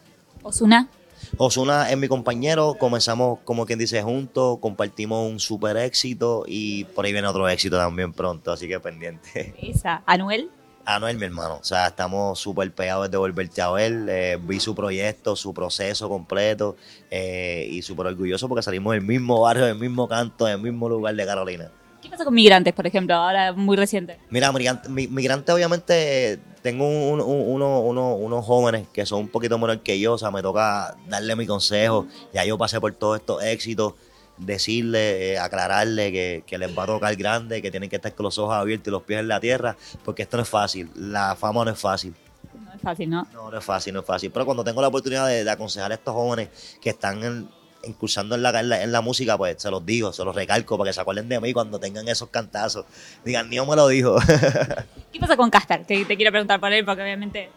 Osuna. 0.42 0.88
Osuna 1.36 1.90
es 1.90 1.98
mi 1.98 2.06
compañero, 2.06 2.76
comenzamos 2.78 3.40
como 3.44 3.66
quien 3.66 3.78
dice 3.78 4.00
juntos, 4.02 4.58
compartimos 4.60 5.28
un 5.28 5.40
super 5.40 5.76
éxito 5.76 6.44
y 6.46 6.84
por 6.84 7.04
ahí 7.04 7.12
viene 7.12 7.26
otro 7.26 7.48
éxito 7.48 7.76
también 7.76 8.12
pronto, 8.12 8.52
así 8.52 8.68
que 8.68 8.78
pendiente. 8.78 9.54
Esa. 9.62 10.02
Anuel. 10.06 10.50
Anuel, 10.84 11.18
mi 11.18 11.24
hermano. 11.24 11.56
O 11.60 11.64
sea, 11.64 11.88
estamos 11.88 12.38
súper 12.38 12.72
pegados 12.72 13.10
de 13.10 13.16
volverte 13.16 13.62
a 13.62 13.70
ver. 13.70 14.06
Eh, 14.08 14.38
vi 14.40 14.60
su 14.60 14.74
proyecto, 14.74 15.34
su 15.34 15.52
proceso 15.52 16.08
completo 16.08 16.76
eh, 17.10 17.66
y 17.70 17.82
súper 17.82 18.06
orgulloso 18.06 18.48
porque 18.48 18.62
salimos 18.62 18.92
del 18.92 19.02
mismo 19.02 19.40
barrio, 19.40 19.64
del 19.64 19.78
mismo 19.78 20.06
canto, 20.06 20.44
del 20.44 20.60
mismo 20.60 20.88
lugar 20.88 21.16
de 21.16 21.26
Carolina. 21.26 21.70
¿Qué 22.14 22.18
pasa 22.18 22.24
con 22.26 22.34
Migrantes, 22.34 22.72
por 22.72 22.86
ejemplo? 22.86 23.12
Ahora 23.16 23.52
muy 23.52 23.76
reciente. 23.76 24.18
Mira, 24.30 24.52
migrante, 24.52 24.88
mi- 24.88 25.08
migrante 25.08 25.50
obviamente, 25.50 26.38
tengo 26.62 26.86
un- 26.86 27.20
un- 27.20 27.48
uno- 27.54 27.80
uno- 27.80 28.14
unos 28.14 28.44
jóvenes 28.44 28.86
que 28.92 29.04
son 29.04 29.18
un 29.22 29.28
poquito 29.28 29.58
menor 29.58 29.80
que 29.80 29.98
yo, 29.98 30.12
o 30.12 30.18
sea, 30.18 30.30
me 30.30 30.40
toca 30.40 30.96
darle 31.08 31.34
mi 31.34 31.44
consejo. 31.44 32.06
Ya 32.32 32.44
yo 32.44 32.56
pasé 32.56 32.80
por 32.80 32.92
todos 32.94 33.18
estos 33.18 33.42
éxitos, 33.42 33.94
decirle, 34.38 35.32
eh, 35.32 35.38
aclararle 35.40 36.12
que, 36.12 36.44
que 36.46 36.56
les 36.56 36.76
va 36.76 36.84
a 36.84 36.86
tocar 36.86 37.16
grande, 37.16 37.60
que 37.60 37.72
tienen 37.72 37.90
que 37.90 37.96
estar 37.96 38.14
con 38.14 38.24
los 38.24 38.38
ojos 38.38 38.54
abiertos 38.54 38.88
y 38.88 38.90
los 38.92 39.02
pies 39.02 39.18
en 39.20 39.26
la 39.28 39.40
tierra, 39.40 39.76
porque 40.04 40.22
esto 40.22 40.36
no 40.36 40.44
es 40.44 40.48
fácil, 40.48 40.90
la 40.94 41.34
fama 41.34 41.64
no 41.64 41.72
es 41.72 41.78
fácil. 41.80 42.14
No 42.54 42.72
es 42.72 42.80
fácil, 42.80 43.10
¿no? 43.10 43.26
No, 43.32 43.50
no 43.50 43.58
es 43.58 43.64
fácil, 43.64 43.92
no 43.92 44.00
es 44.00 44.06
fácil. 44.06 44.30
Pero 44.30 44.44
cuando 44.44 44.62
tengo 44.62 44.80
la 44.80 44.86
oportunidad 44.88 45.26
de, 45.26 45.42
de 45.42 45.50
aconsejar 45.50 45.90
a 45.90 45.94
estos 45.96 46.14
jóvenes 46.14 46.48
que 46.80 46.90
están 46.90 47.22
en- 47.24 47.48
incursando 47.86 48.34
en 48.34 48.42
la, 48.42 48.58
en, 48.58 48.68
la, 48.68 48.82
en 48.82 48.92
la 48.92 49.00
música, 49.00 49.36
pues 49.36 49.60
se 49.60 49.70
los 49.70 49.84
digo, 49.84 50.12
se 50.12 50.24
los 50.24 50.34
recalco 50.34 50.76
para 50.78 50.90
que 50.90 50.94
se 50.94 51.00
acuerden 51.00 51.28
de 51.28 51.40
mí 51.40 51.52
cuando 51.52 51.78
tengan 51.78 52.08
esos 52.08 52.28
cantazos. 52.28 52.86
Digan, 53.24 53.48
Nio 53.50 53.66
me 53.66 53.76
lo 53.76 53.88
dijo. 53.88 54.16
¿Qué 55.12 55.20
pasa 55.20 55.36
con 55.36 55.50
Castar? 55.50 55.84
Te, 55.84 56.04
te 56.04 56.16
quiero 56.16 56.30
preguntar 56.30 56.60
por 56.60 56.72
él 56.72 56.84
porque 56.84 57.02
obviamente... 57.02 57.50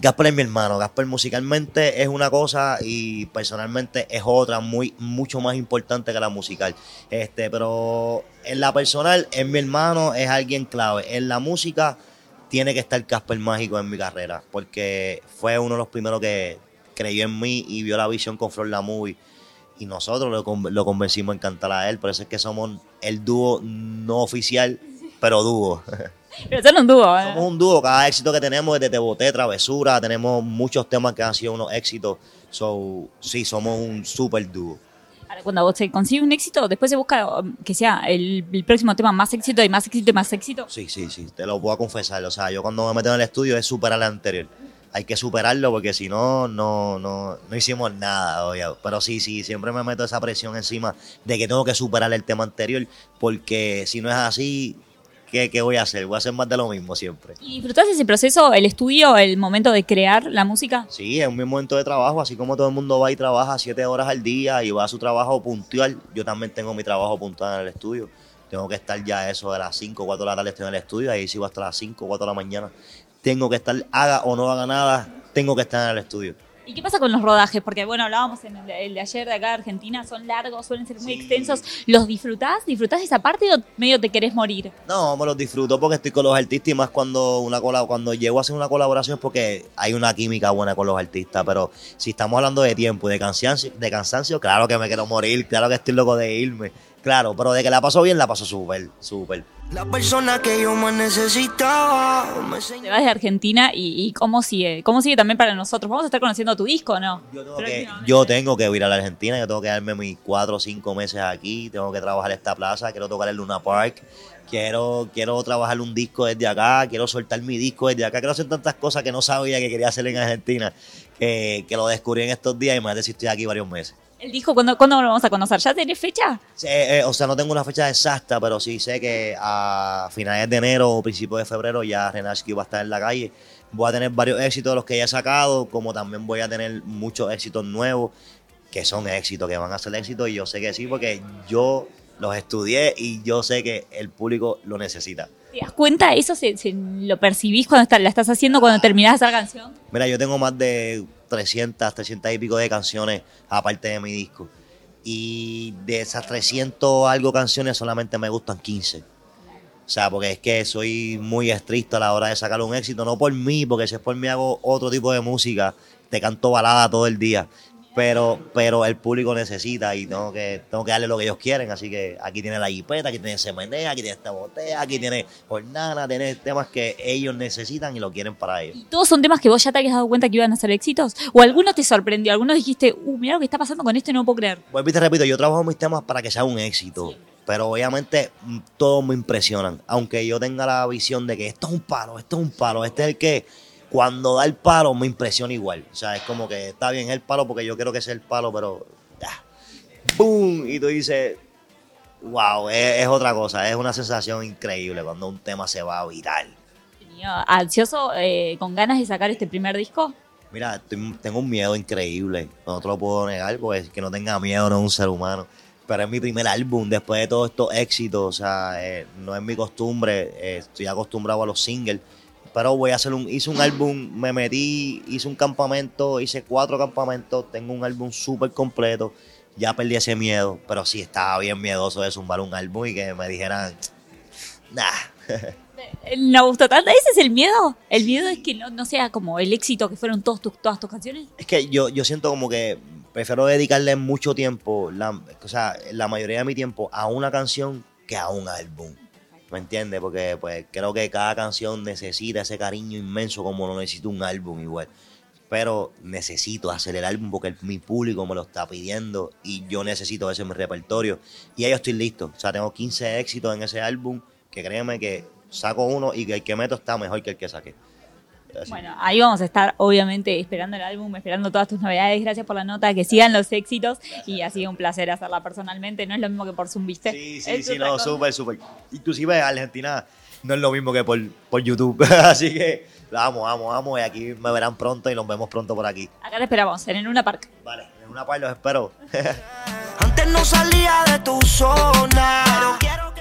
Gasper 0.00 0.26
es 0.28 0.34
mi 0.34 0.42
hermano. 0.42 0.78
Gasper 0.78 1.06
musicalmente 1.06 2.02
es 2.02 2.08
una 2.08 2.30
cosa 2.30 2.78
y 2.80 3.26
personalmente 3.26 4.06
es 4.10 4.22
otra, 4.24 4.60
muy, 4.60 4.94
mucho 4.98 5.40
más 5.40 5.56
importante 5.56 6.12
que 6.12 6.20
la 6.20 6.28
musical. 6.28 6.74
Este, 7.10 7.50
pero 7.50 8.24
en 8.44 8.60
la 8.60 8.72
personal, 8.72 9.28
es 9.32 9.46
mi 9.46 9.58
hermano, 9.58 10.14
es 10.14 10.28
alguien 10.28 10.64
clave. 10.64 11.16
En 11.16 11.28
la 11.28 11.38
música 11.38 11.98
tiene 12.48 12.74
que 12.74 12.80
estar 12.80 13.04
Casper 13.06 13.38
Mágico 13.38 13.78
en 13.78 13.88
mi 13.88 13.98
carrera, 13.98 14.42
porque 14.50 15.22
fue 15.38 15.58
uno 15.58 15.74
de 15.74 15.78
los 15.78 15.88
primeros 15.88 16.20
que 16.20 16.58
creyó 16.94 17.24
en 17.24 17.38
mí 17.38 17.64
y 17.66 17.82
vio 17.82 17.96
la 17.96 18.08
visión 18.08 18.36
con 18.36 18.50
Flor 18.50 18.68
La 18.68 18.80
Movie. 18.80 19.16
Y 19.78 19.86
nosotros 19.86 20.30
lo, 20.30 20.70
lo 20.70 20.84
convencimos 20.84 21.34
en 21.34 21.38
cantar 21.38 21.72
a 21.72 21.90
él. 21.90 21.98
Por 21.98 22.10
eso 22.10 22.22
es 22.22 22.28
que 22.28 22.38
somos 22.38 22.78
el 23.00 23.24
dúo 23.24 23.60
no 23.62 24.18
oficial, 24.18 24.78
pero 25.20 25.42
dúo. 25.42 25.82
Pero 26.48 26.62
son 26.62 26.76
un 26.78 26.86
dúo, 26.86 27.18
¿eh? 27.18 27.24
Somos 27.24 27.50
un 27.50 27.58
dúo, 27.58 27.82
cada 27.82 28.08
éxito 28.08 28.32
que 28.32 28.40
tenemos 28.40 28.78
desde 28.78 28.90
Te 28.90 28.98
Boté, 28.98 29.30
Travesura, 29.32 30.00
tenemos 30.00 30.42
muchos 30.42 30.88
temas 30.88 31.12
que 31.12 31.22
han 31.22 31.34
sido 31.34 31.52
unos 31.52 31.72
éxitos. 31.72 32.16
So, 32.50 33.08
sí, 33.20 33.44
somos 33.44 33.78
un 33.78 34.04
super 34.04 34.50
dúo. 34.50 34.78
Ahora, 35.28 35.42
cuando 35.42 35.72
se 35.74 35.90
consigue 35.90 36.22
un 36.22 36.32
éxito, 36.32 36.68
después 36.68 36.90
se 36.90 36.96
busca 36.96 37.38
um, 37.38 37.54
que 37.64 37.74
sea 37.74 38.02
el, 38.06 38.44
el 38.52 38.64
próximo 38.64 38.94
tema 38.94 39.12
más 39.12 39.32
éxito 39.32 39.62
y 39.62 39.68
más 39.68 39.86
éxito 39.86 40.10
y 40.10 40.12
más 40.12 40.32
éxito. 40.32 40.66
Sí, 40.68 40.88
sí, 40.88 41.08
sí, 41.08 41.26
te 41.34 41.46
lo 41.46 41.60
puedo 41.60 41.78
confesar. 41.78 42.22
O 42.24 42.30
sea, 42.30 42.50
yo 42.50 42.62
cuando 42.62 42.86
me 42.88 42.94
meto 42.94 43.08
en 43.08 43.14
el 43.16 43.20
estudio 43.22 43.56
es 43.56 43.64
superar 43.64 43.98
el 43.98 44.04
anterior. 44.04 44.46
Hay 44.92 45.04
que 45.04 45.16
superarlo 45.16 45.70
porque 45.70 45.94
si 45.94 46.08
no, 46.08 46.48
no, 46.48 46.98
no, 46.98 47.38
no 47.48 47.56
hicimos 47.56 47.92
nada. 47.94 48.46
Oye. 48.46 48.64
Pero 48.82 49.00
sí, 49.00 49.20
sí, 49.20 49.42
siempre 49.42 49.72
me 49.72 49.82
meto 49.82 50.04
esa 50.04 50.20
presión 50.20 50.56
encima 50.56 50.94
de 51.24 51.38
que 51.38 51.48
tengo 51.48 51.64
que 51.64 51.74
superar 51.74 52.12
el 52.12 52.24
tema 52.24 52.44
anterior 52.44 52.86
porque 53.18 53.84
si 53.86 54.00
no 54.00 54.10
es 54.10 54.14
así, 54.14 54.76
¿qué, 55.30 55.50
qué 55.50 55.62
voy 55.62 55.76
a 55.76 55.82
hacer? 55.82 56.06
Voy 56.06 56.16
a 56.16 56.18
hacer 56.18 56.32
más 56.32 56.48
de 56.48 56.56
lo 56.56 56.68
mismo 56.68 56.94
siempre. 56.94 57.34
¿Y 57.40 57.54
disfrutás 57.54 57.88
ese 57.88 58.04
proceso, 58.04 58.52
el 58.52 58.66
estudio, 58.66 59.16
el 59.16 59.38
momento 59.38 59.72
de 59.72 59.84
crear 59.84 60.24
la 60.24 60.44
música? 60.44 60.86
Sí, 60.88 61.20
es 61.20 61.26
un 61.26 61.36
mismo 61.36 61.50
momento 61.50 61.76
de 61.76 61.84
trabajo, 61.84 62.20
así 62.20 62.36
como 62.36 62.56
todo 62.56 62.68
el 62.68 62.74
mundo 62.74 63.00
va 63.00 63.10
y 63.10 63.16
trabaja 63.16 63.58
siete 63.58 63.86
horas 63.86 64.06
al 64.08 64.22
día 64.22 64.62
y 64.62 64.70
va 64.70 64.84
a 64.84 64.88
su 64.88 64.98
trabajo 64.98 65.42
puntual, 65.42 65.98
yo 66.14 66.24
también 66.24 66.52
tengo 66.52 66.74
mi 66.74 66.84
trabajo 66.84 67.18
puntual 67.18 67.54
en 67.54 67.60
el 67.62 67.68
estudio. 67.68 68.08
Tengo 68.50 68.68
que 68.68 68.74
estar 68.74 69.02
ya 69.02 69.30
eso 69.30 69.50
de 69.50 69.58
las 69.58 69.74
5 69.76 70.02
o 70.02 70.04
4 70.04 70.24
de 70.24 70.30
la 70.30 70.36
tarde 70.36 70.50
estoy 70.50 70.64
en 70.64 70.74
el 70.74 70.80
estudio, 70.80 71.10
ahí 71.10 71.26
sigo 71.26 71.46
hasta 71.46 71.62
las 71.62 71.74
5 71.74 72.04
o 72.04 72.08
4 72.08 72.26
de 72.26 72.30
la 72.30 72.34
mañana. 72.34 72.70
Tengo 73.22 73.48
que 73.48 73.56
estar, 73.56 73.76
haga 73.92 74.22
o 74.24 74.34
no 74.36 74.50
haga 74.50 74.66
nada, 74.66 75.08
tengo 75.32 75.54
que 75.54 75.62
estar 75.62 75.84
en 75.90 75.96
el 75.96 76.02
estudio. 76.02 76.34
¿Y 76.64 76.74
qué 76.74 76.82
pasa 76.82 76.98
con 77.00 77.10
los 77.10 77.22
rodajes? 77.22 77.60
Porque, 77.60 77.84
bueno, 77.84 78.04
hablábamos 78.04 78.42
en 78.44 78.56
el, 78.56 78.66
de- 78.66 78.86
el 78.86 78.94
de 78.94 79.00
ayer 79.00 79.26
de 79.26 79.34
acá 79.34 79.48
de 79.48 79.54
Argentina, 79.54 80.04
son 80.04 80.26
largos, 80.28 80.64
suelen 80.66 80.86
ser 80.86 80.96
muy 81.00 81.14
Sí. 81.14 81.20
extensos. 81.20 81.62
¿Los 81.86 82.06
disfrutás? 82.06 82.64
¿Disfrutás 82.66 83.00
de 83.00 83.04
esa 83.06 83.18
parte 83.20 83.52
o 83.52 83.58
medio 83.76 84.00
te 84.00 84.08
querés 84.08 84.32
morir? 84.34 84.70
No, 84.88 85.16
me 85.16 85.26
los 85.26 85.36
disfruto 85.36 85.78
porque 85.80 85.96
estoy 85.96 86.10
con 86.12 86.24
los 86.24 86.36
artistas 86.36 86.68
y 86.68 86.74
más 86.74 86.90
cuando 86.90 87.40
una 87.40 87.60
cuando 87.60 88.14
llego 88.14 88.38
a 88.38 88.42
hacer 88.42 88.54
una 88.56 88.68
colaboración 88.68 89.16
es 89.16 89.20
porque 89.20 89.66
hay 89.76 89.94
una 89.94 90.14
química 90.14 90.50
buena 90.52 90.74
con 90.76 90.86
los 90.86 90.98
artistas, 90.98 91.42
pero 91.44 91.70
si 91.96 92.10
estamos 92.10 92.36
hablando 92.38 92.62
de 92.62 92.74
tiempo 92.76 93.08
y 93.08 93.12
de 93.12 93.18
cansancio, 93.18 93.72
de 93.76 93.90
cansancio, 93.90 94.40
claro 94.40 94.66
que 94.68 94.78
me 94.78 94.86
quiero 94.86 95.06
morir, 95.06 95.46
claro 95.48 95.68
que 95.68 95.74
estoy 95.76 95.94
loco 95.94 96.14
de 96.16 96.32
irme, 96.34 96.70
claro, 97.02 97.34
pero 97.36 97.52
de 97.52 97.62
que 97.62 97.70
la 97.70 97.80
paso 97.80 98.02
bien, 98.02 98.18
la 98.18 98.26
paso 98.26 98.44
súper, 98.44 98.88
súper. 99.00 99.44
La 99.72 99.86
persona 99.86 100.42
que 100.42 100.60
yo 100.60 100.74
más 100.74 100.92
necesitaba 100.92 102.26
me 102.42 102.58
Te 102.58 102.90
vas 102.90 103.02
de 103.02 103.08
Argentina 103.08 103.70
y, 103.72 104.04
y 104.04 104.12
cómo 104.12 104.42
sigue. 104.42 104.82
¿Cómo 104.82 105.00
sigue 105.00 105.16
también 105.16 105.38
para 105.38 105.54
nosotros? 105.54 105.88
¿Vamos 105.88 106.04
a 106.04 106.06
estar 106.08 106.20
conociendo 106.20 106.54
tu 106.54 106.64
disco 106.64 106.92
o 106.92 107.00
no? 107.00 107.22
Yo 107.32 107.42
tengo, 107.42 107.56
que, 107.56 107.88
yo 108.06 108.26
tengo 108.26 108.56
que 108.58 108.70
ir 108.70 108.84
a 108.84 108.88
la 108.88 108.96
Argentina, 108.96 109.38
yo 109.38 109.46
tengo 109.46 109.62
que 109.62 109.68
darme 109.68 109.94
mis 109.94 110.18
cuatro 110.22 110.56
o 110.56 110.60
cinco 110.60 110.94
meses 110.94 111.20
aquí, 111.22 111.70
tengo 111.70 111.90
que 111.90 112.02
trabajar 112.02 112.32
esta 112.32 112.54
plaza, 112.54 112.92
quiero 112.92 113.08
tocar 113.08 113.30
el 113.30 113.36
Luna 113.36 113.60
Park, 113.60 114.02
quiero, 114.50 115.08
quiero 115.14 115.42
trabajar 115.42 115.80
un 115.80 115.94
disco 115.94 116.26
desde 116.26 116.46
acá, 116.46 116.86
quiero 116.86 117.06
soltar 117.06 117.40
mi 117.40 117.56
disco 117.56 117.88
desde 117.88 118.04
acá, 118.04 118.18
quiero 118.20 118.32
hacer 118.32 118.50
tantas 118.50 118.74
cosas 118.74 119.02
que 119.02 119.10
no 119.10 119.22
sabía 119.22 119.58
que 119.58 119.70
quería 119.70 119.88
hacer 119.88 120.06
en 120.06 120.18
Argentina, 120.18 120.74
que, 121.18 121.64
que 121.66 121.76
lo 121.76 121.86
descubrí 121.86 122.24
en 122.24 122.30
estos 122.30 122.58
días 122.58 122.76
y 122.76 122.80
me 122.82 123.02
si 123.02 123.12
estoy 123.12 123.28
aquí 123.28 123.46
varios 123.46 123.66
meses. 123.66 123.94
¿El 124.22 124.30
disco 124.30 124.54
cuándo, 124.54 124.78
cuándo 124.78 125.02
lo 125.02 125.08
vamos 125.08 125.24
a 125.24 125.30
conocer? 125.30 125.58
¿Ya 125.58 125.74
tenés 125.74 125.98
fecha? 125.98 126.38
Sí, 126.54 126.68
eh, 126.70 127.02
o 127.04 127.12
sea, 127.12 127.26
no 127.26 127.34
tengo 127.34 127.50
una 127.50 127.64
fecha 127.64 127.88
exacta, 127.88 128.38
pero 128.38 128.60
sí 128.60 128.78
sé 128.78 129.00
que 129.00 129.34
a 129.36 130.08
finales 130.12 130.48
de 130.48 130.58
enero 130.58 130.92
o 130.92 131.02
principios 131.02 131.40
de 131.40 131.44
febrero 131.44 131.82
ya 131.82 132.08
Renashki 132.12 132.52
va 132.52 132.62
a 132.62 132.64
estar 132.64 132.82
en 132.82 132.90
la 132.90 133.00
calle. 133.00 133.32
Voy 133.72 133.88
a 133.88 133.92
tener 133.92 134.10
varios 134.10 134.40
éxitos 134.40 134.70
de 134.70 134.74
los 134.76 134.84
que 134.84 134.96
ya 134.96 135.04
he 135.04 135.08
sacado, 135.08 135.68
como 135.68 135.92
también 135.92 136.24
voy 136.24 136.38
a 136.38 136.48
tener 136.48 136.84
muchos 136.84 137.32
éxitos 137.32 137.64
nuevos, 137.64 138.12
que 138.70 138.84
son 138.84 139.08
éxitos, 139.08 139.48
que 139.48 139.56
van 139.56 139.72
a 139.72 139.78
ser 139.80 139.92
éxitos, 139.96 140.28
y 140.28 140.34
yo 140.34 140.46
sé 140.46 140.60
que 140.60 140.72
sí, 140.72 140.86
porque 140.86 141.20
yo 141.48 141.88
los 142.20 142.36
estudié 142.36 142.94
y 142.96 143.24
yo 143.24 143.42
sé 143.42 143.64
que 143.64 143.88
el 143.90 144.08
público 144.08 144.60
lo 144.62 144.78
necesita. 144.78 145.30
¿Te 145.52 145.60
das 145.60 145.72
cuenta? 145.72 146.14
¿Eso 146.14 146.34
se, 146.34 146.54
lo 146.74 147.18
percibís 147.18 147.68
cuando 147.68 147.98
la 147.98 148.08
estás 148.08 148.28
haciendo, 148.30 148.58
cuando 148.58 148.80
terminás 148.80 149.20
de 149.20 149.26
hacer 149.26 149.38
canción? 149.38 149.72
Mira, 149.90 150.08
yo 150.08 150.16
tengo 150.18 150.38
más 150.38 150.56
de 150.56 151.04
300, 151.28 151.94
300 151.94 152.32
y 152.32 152.38
pico 152.38 152.56
de 152.56 152.70
canciones 152.70 153.22
aparte 153.50 153.88
de 153.88 154.00
mi 154.00 154.12
disco. 154.12 154.48
Y 155.04 155.74
de 155.84 156.00
esas 156.00 156.26
300 156.26 157.08
algo 157.08 157.32
canciones 157.32 157.76
solamente 157.76 158.16
me 158.16 158.30
gustan 158.30 158.58
15. 158.58 158.98
O 158.98 159.88
sea, 159.88 160.08
porque 160.08 160.30
es 160.30 160.38
que 160.38 160.64
soy 160.64 161.18
muy 161.20 161.50
estricto 161.50 161.98
a 161.98 162.00
la 162.00 162.14
hora 162.14 162.28
de 162.28 162.36
sacar 162.36 162.62
un 162.62 162.74
éxito. 162.74 163.04
No 163.04 163.18
por 163.18 163.32
mí, 163.32 163.66
porque 163.66 163.86
si 163.86 163.94
es 163.94 164.00
por 164.00 164.16
mí 164.16 164.28
hago 164.28 164.58
otro 164.62 164.90
tipo 164.90 165.12
de 165.12 165.20
música. 165.20 165.74
Te 166.08 166.20
canto 166.20 166.50
balada 166.50 166.88
todo 166.88 167.06
el 167.06 167.18
día. 167.18 167.46
Pero, 167.94 168.38
pero 168.54 168.86
el 168.86 168.96
público 168.96 169.34
necesita 169.34 169.94
y 169.94 170.06
tengo 170.06 170.32
que, 170.32 170.62
tengo 170.70 170.82
que 170.84 170.92
darle 170.92 171.06
lo 171.06 171.18
que 171.18 171.24
ellos 171.24 171.36
quieren. 171.36 171.70
Así 171.70 171.90
que 171.90 172.16
aquí 172.22 172.40
tiene 172.40 172.58
la 172.58 172.68
jipeta, 172.68 173.10
aquí 173.10 173.18
tiene 173.18 173.36
semenea, 173.36 173.90
aquí 173.90 174.00
tiene 174.00 174.16
esta 174.16 174.30
botella, 174.30 174.80
aquí 174.80 174.98
tiene 174.98 175.26
jornada, 175.46 176.08
tiene 176.08 176.34
temas 176.36 176.68
que 176.68 176.96
ellos 176.98 177.34
necesitan 177.34 177.94
y 177.94 178.00
lo 178.00 178.10
quieren 178.10 178.34
para 178.34 178.62
ellos. 178.62 178.76
¿Y 178.78 178.84
todos 178.84 179.08
son 179.08 179.20
temas 179.20 179.40
que 179.40 179.50
vos 179.50 179.62
ya 179.62 179.72
te 179.72 179.78
habías 179.78 179.94
dado 179.94 180.08
cuenta 180.08 180.28
que 180.28 180.36
iban 180.36 180.52
a 180.52 180.56
ser 180.56 180.70
éxitos? 180.70 181.14
¿O 181.34 181.42
alguno 181.42 181.74
te 181.74 181.84
sorprendió? 181.84 182.32
¿Alguno 182.32 182.54
dijiste, 182.54 182.94
uh, 182.94 183.18
mira 183.18 183.34
lo 183.34 183.40
que 183.40 183.44
está 183.44 183.58
pasando 183.58 183.84
con 183.84 183.94
esto 183.94 184.10
y 184.10 184.14
no 184.14 184.24
puedo 184.24 184.36
creer? 184.36 184.58
Y 184.86 184.92
te 184.92 185.00
repito, 185.00 185.24
yo 185.24 185.36
trabajo 185.36 185.62
mis 185.62 185.76
temas 185.76 186.02
para 186.02 186.22
que 186.22 186.30
sea 186.30 186.44
un 186.44 186.58
éxito. 186.58 187.14
Pero 187.44 187.68
obviamente 187.68 188.30
mm, 188.42 188.58
todos 188.76 189.04
me 189.04 189.14
impresionan. 189.14 189.82
Aunque 189.86 190.26
yo 190.26 190.38
tenga 190.40 190.64
la 190.64 190.86
visión 190.86 191.26
de 191.26 191.36
que 191.36 191.48
esto 191.48 191.66
es 191.66 191.72
un 191.74 191.80
palo, 191.80 192.18
esto 192.18 192.36
es 192.36 192.42
un 192.42 192.50
palo, 192.50 192.84
este 192.84 193.02
es 193.02 193.08
el 193.08 193.16
que 193.18 193.46
cuando 193.92 194.36
da 194.36 194.46
el 194.46 194.54
palo 194.54 194.94
me 194.94 195.06
impresiona 195.06 195.52
igual. 195.52 195.84
O 195.92 195.94
sea, 195.94 196.16
es 196.16 196.22
como 196.22 196.48
que 196.48 196.70
está 196.70 196.90
bien 196.90 197.10
el 197.10 197.20
palo 197.20 197.46
porque 197.46 197.64
yo 197.64 197.76
quiero 197.76 197.92
que 197.92 198.00
sea 198.00 198.14
el 198.14 198.22
palo, 198.22 198.50
pero 198.50 198.86
ah, 199.22 199.42
¡boom! 200.16 200.66
Y 200.66 200.80
tú 200.80 200.86
dices, 200.86 201.36
wow, 202.22 202.70
es, 202.70 203.02
es 203.02 203.06
otra 203.06 203.34
cosa. 203.34 203.68
Es 203.68 203.76
una 203.76 203.92
sensación 203.92 204.44
increíble 204.44 205.02
cuando 205.04 205.28
un 205.28 205.38
tema 205.38 205.68
se 205.68 205.82
va 205.82 206.06
viral. 206.06 206.48
Tenía 206.98 207.42
ansioso, 207.42 208.12
eh, 208.16 208.56
con 208.58 208.74
ganas 208.74 208.98
de 208.98 209.04
sacar 209.04 209.30
este 209.30 209.46
primer 209.46 209.76
disco. 209.76 210.14
Mira, 210.50 210.80
tengo 211.20 211.38
un 211.38 211.48
miedo 211.48 211.76
increíble. 211.76 212.48
No 212.66 212.80
te 212.80 212.88
lo 212.88 212.98
puedo 212.98 213.26
negar, 213.26 213.58
porque 213.58 213.88
que 213.90 214.00
no 214.00 214.10
tenga 214.10 214.40
miedo 214.40 214.68
no 214.70 214.76
es 214.76 214.82
un 214.82 214.90
ser 214.90 215.08
humano. 215.08 215.46
Pero 215.86 216.04
es 216.04 216.08
mi 216.08 216.20
primer 216.20 216.46
álbum 216.46 216.88
después 216.88 217.20
de 217.20 217.26
todos 217.26 217.50
estos 217.50 217.74
éxitos. 217.74 218.22
O 218.22 218.32
sea, 218.32 218.74
eh, 218.82 219.06
no 219.18 219.36
es 219.36 219.42
mi 219.42 219.54
costumbre. 219.54 220.32
eh, 220.36 220.56
estoy 220.58 220.86
acostumbrado 220.86 221.42
a 221.42 221.46
los 221.46 221.60
singles. 221.60 222.00
Pero 222.54 222.76
voy 222.76 222.90
a 222.90 222.96
hacer 222.96 223.14
un. 223.14 223.28
Hice 223.28 223.50
un 223.50 223.60
álbum, 223.60 224.10
me 224.14 224.32
metí, 224.32 225.02
hice 225.06 225.28
un 225.28 225.34
campamento, 225.34 226.20
hice 226.20 226.42
cuatro 226.42 226.78
campamentos. 226.78 227.50
Tengo 227.50 227.72
un 227.72 227.84
álbum 227.84 228.12
súper 228.12 228.52
completo. 228.52 229.12
Ya 229.56 229.74
perdí 229.74 229.96
ese 229.96 230.16
miedo. 230.16 230.58
Pero 230.66 230.84
sí 230.84 231.00
estaba 231.00 231.38
bien 231.38 231.60
miedoso 231.60 232.02
de 232.02 232.10
zumbar 232.10 232.40
un 232.40 232.54
álbum 232.54 232.86
y 232.86 232.94
que 232.94 233.14
me 233.14 233.28
dijeran. 233.28 233.74
Nah. 234.70 234.84
No 236.16 236.54
tanto. 236.56 236.90
¿Ese 236.90 237.10
es 237.12 237.18
el 237.18 237.30
miedo? 237.30 237.76
El 237.88 238.04
miedo 238.04 238.28
es 238.28 238.38
que 238.38 238.54
no, 238.54 238.70
no 238.70 238.84
sea 238.84 239.10
como 239.10 239.38
el 239.38 239.52
éxito 239.52 239.88
que 239.88 239.96
fueron 239.96 240.22
todos 240.22 240.40
tus, 240.40 240.60
todas 240.60 240.78
tus 240.78 240.90
canciones. 240.90 241.26
Es 241.38 241.46
que 241.46 241.68
yo, 241.68 241.88
yo 241.88 242.04
siento 242.04 242.30
como 242.30 242.48
que 242.48 242.78
prefiero 243.12 243.46
dedicarle 243.46 243.96
mucho 243.96 244.34
tiempo, 244.34 244.90
la, 244.90 245.10
o 245.10 245.48
sea, 245.48 245.76
la 245.92 246.08
mayoría 246.08 246.38
de 246.38 246.44
mi 246.44 246.54
tiempo 246.54 246.88
a 246.92 247.06
una 247.06 247.30
canción 247.30 247.84
que 248.06 248.16
a 248.16 248.28
un 248.28 248.48
álbum. 248.48 248.94
¿Me 249.52 249.58
entiendes? 249.58 250.00
Porque 250.00 250.38
pues 250.40 250.64
creo 250.72 250.94
que 250.94 251.10
cada 251.10 251.34
canción 251.36 251.84
necesita 251.84 252.40
ese 252.40 252.56
cariño 252.56 252.98
inmenso 252.98 253.44
como 253.44 253.66
lo 253.66 253.78
necesito 253.78 254.08
un 254.08 254.22
álbum 254.22 254.58
igual. 254.60 254.88
Pero 255.50 255.92
necesito 256.02 256.70
hacer 256.70 256.96
el 256.96 257.04
álbum 257.04 257.30
porque 257.30 257.54
mi 257.60 257.78
público 257.78 258.24
me 258.24 258.34
lo 258.34 258.42
está 258.42 258.66
pidiendo 258.66 259.30
y 259.42 259.66
yo 259.68 259.84
necesito 259.84 260.30
ese 260.30 260.44
repertorio. 260.44 261.18
Y 261.54 261.64
ahí 261.64 261.70
yo 261.70 261.76
estoy 261.76 261.92
listo. 261.92 262.32
O 262.34 262.40
sea, 262.40 262.50
tengo 262.50 262.72
15 262.72 263.20
éxitos 263.20 263.54
en 263.54 263.62
ese 263.62 263.82
álbum 263.82 264.22
que 264.50 264.64
créeme 264.64 264.98
que 264.98 265.26
saco 265.50 265.84
uno 265.84 266.14
y 266.14 266.24
que 266.24 266.32
el 266.32 266.42
que 266.42 266.56
meto 266.56 266.76
está 266.76 266.96
mejor 266.96 267.22
que 267.22 267.30
el 267.30 267.36
que 267.36 267.50
saqué. 267.50 267.74
Así. 268.60 268.70
Bueno, 268.70 268.94
ahí 269.00 269.20
vamos 269.20 269.40
a 269.40 269.44
estar, 269.44 269.74
obviamente, 269.76 270.38
esperando 270.38 270.76
el 270.76 270.82
álbum, 270.82 271.14
esperando 271.16 271.50
todas 271.50 271.68
tus 271.68 271.80
novedades. 271.80 272.20
Gracias 272.22 272.46
por 272.46 272.56
la 272.56 272.64
nota, 272.64 272.92
que 272.94 273.04
sigan 273.04 273.32
los 273.32 273.50
éxitos. 273.52 273.98
Y 274.26 274.42
ha 274.42 274.50
sido 274.50 274.70
un 274.70 274.76
placer 274.76 275.10
hacerla 275.10 275.42
personalmente. 275.42 276.06
No 276.06 276.14
es 276.14 276.20
lo 276.20 276.28
mismo 276.28 276.44
que 276.44 276.52
por 276.52 276.68
Zoom, 276.68 276.86
¿viste? 276.86 277.12
Sí, 277.12 277.40
sí, 277.40 277.50
Es 277.50 277.66
sí, 277.66 277.78
no, 277.78 277.98
súper, 277.98 278.32
súper. 278.32 278.58
Inclusive 278.92 279.40
Argentina 279.40 280.04
no 280.42 280.54
es 280.54 280.60
lo 280.60 280.72
mismo 280.72 280.92
que 280.92 281.04
por, 281.04 281.20
por 281.50 281.62
YouTube. 281.62 282.02
Así 282.24 282.52
que 282.52 282.86
vamos, 283.10 283.42
vamos, 283.42 283.68
vamos. 283.68 284.00
Y 284.00 284.02
aquí 284.02 284.34
me 284.38 284.50
verán 284.52 284.76
pronto 284.76 285.10
y 285.10 285.14
nos 285.14 285.26
vemos 285.26 285.48
pronto 285.48 285.74
por 285.74 285.86
aquí. 285.86 286.08
Acá 286.22 286.38
te 286.38 286.44
esperamos, 286.44 286.86
en 286.88 287.06
una 287.06 287.22
Park. 287.22 287.48
Vale, 287.64 287.86
en 288.02 288.10
una 288.10 288.26
parte 288.26 288.40
los 288.40 288.52
espero. 288.52 288.92
Antes 289.98 290.26
no 290.28 290.44
salía 290.44 291.04
de 291.06 291.18
tu 291.20 291.40
zona. 291.42 292.44
Pero 292.44 292.76
quiero 292.78 293.11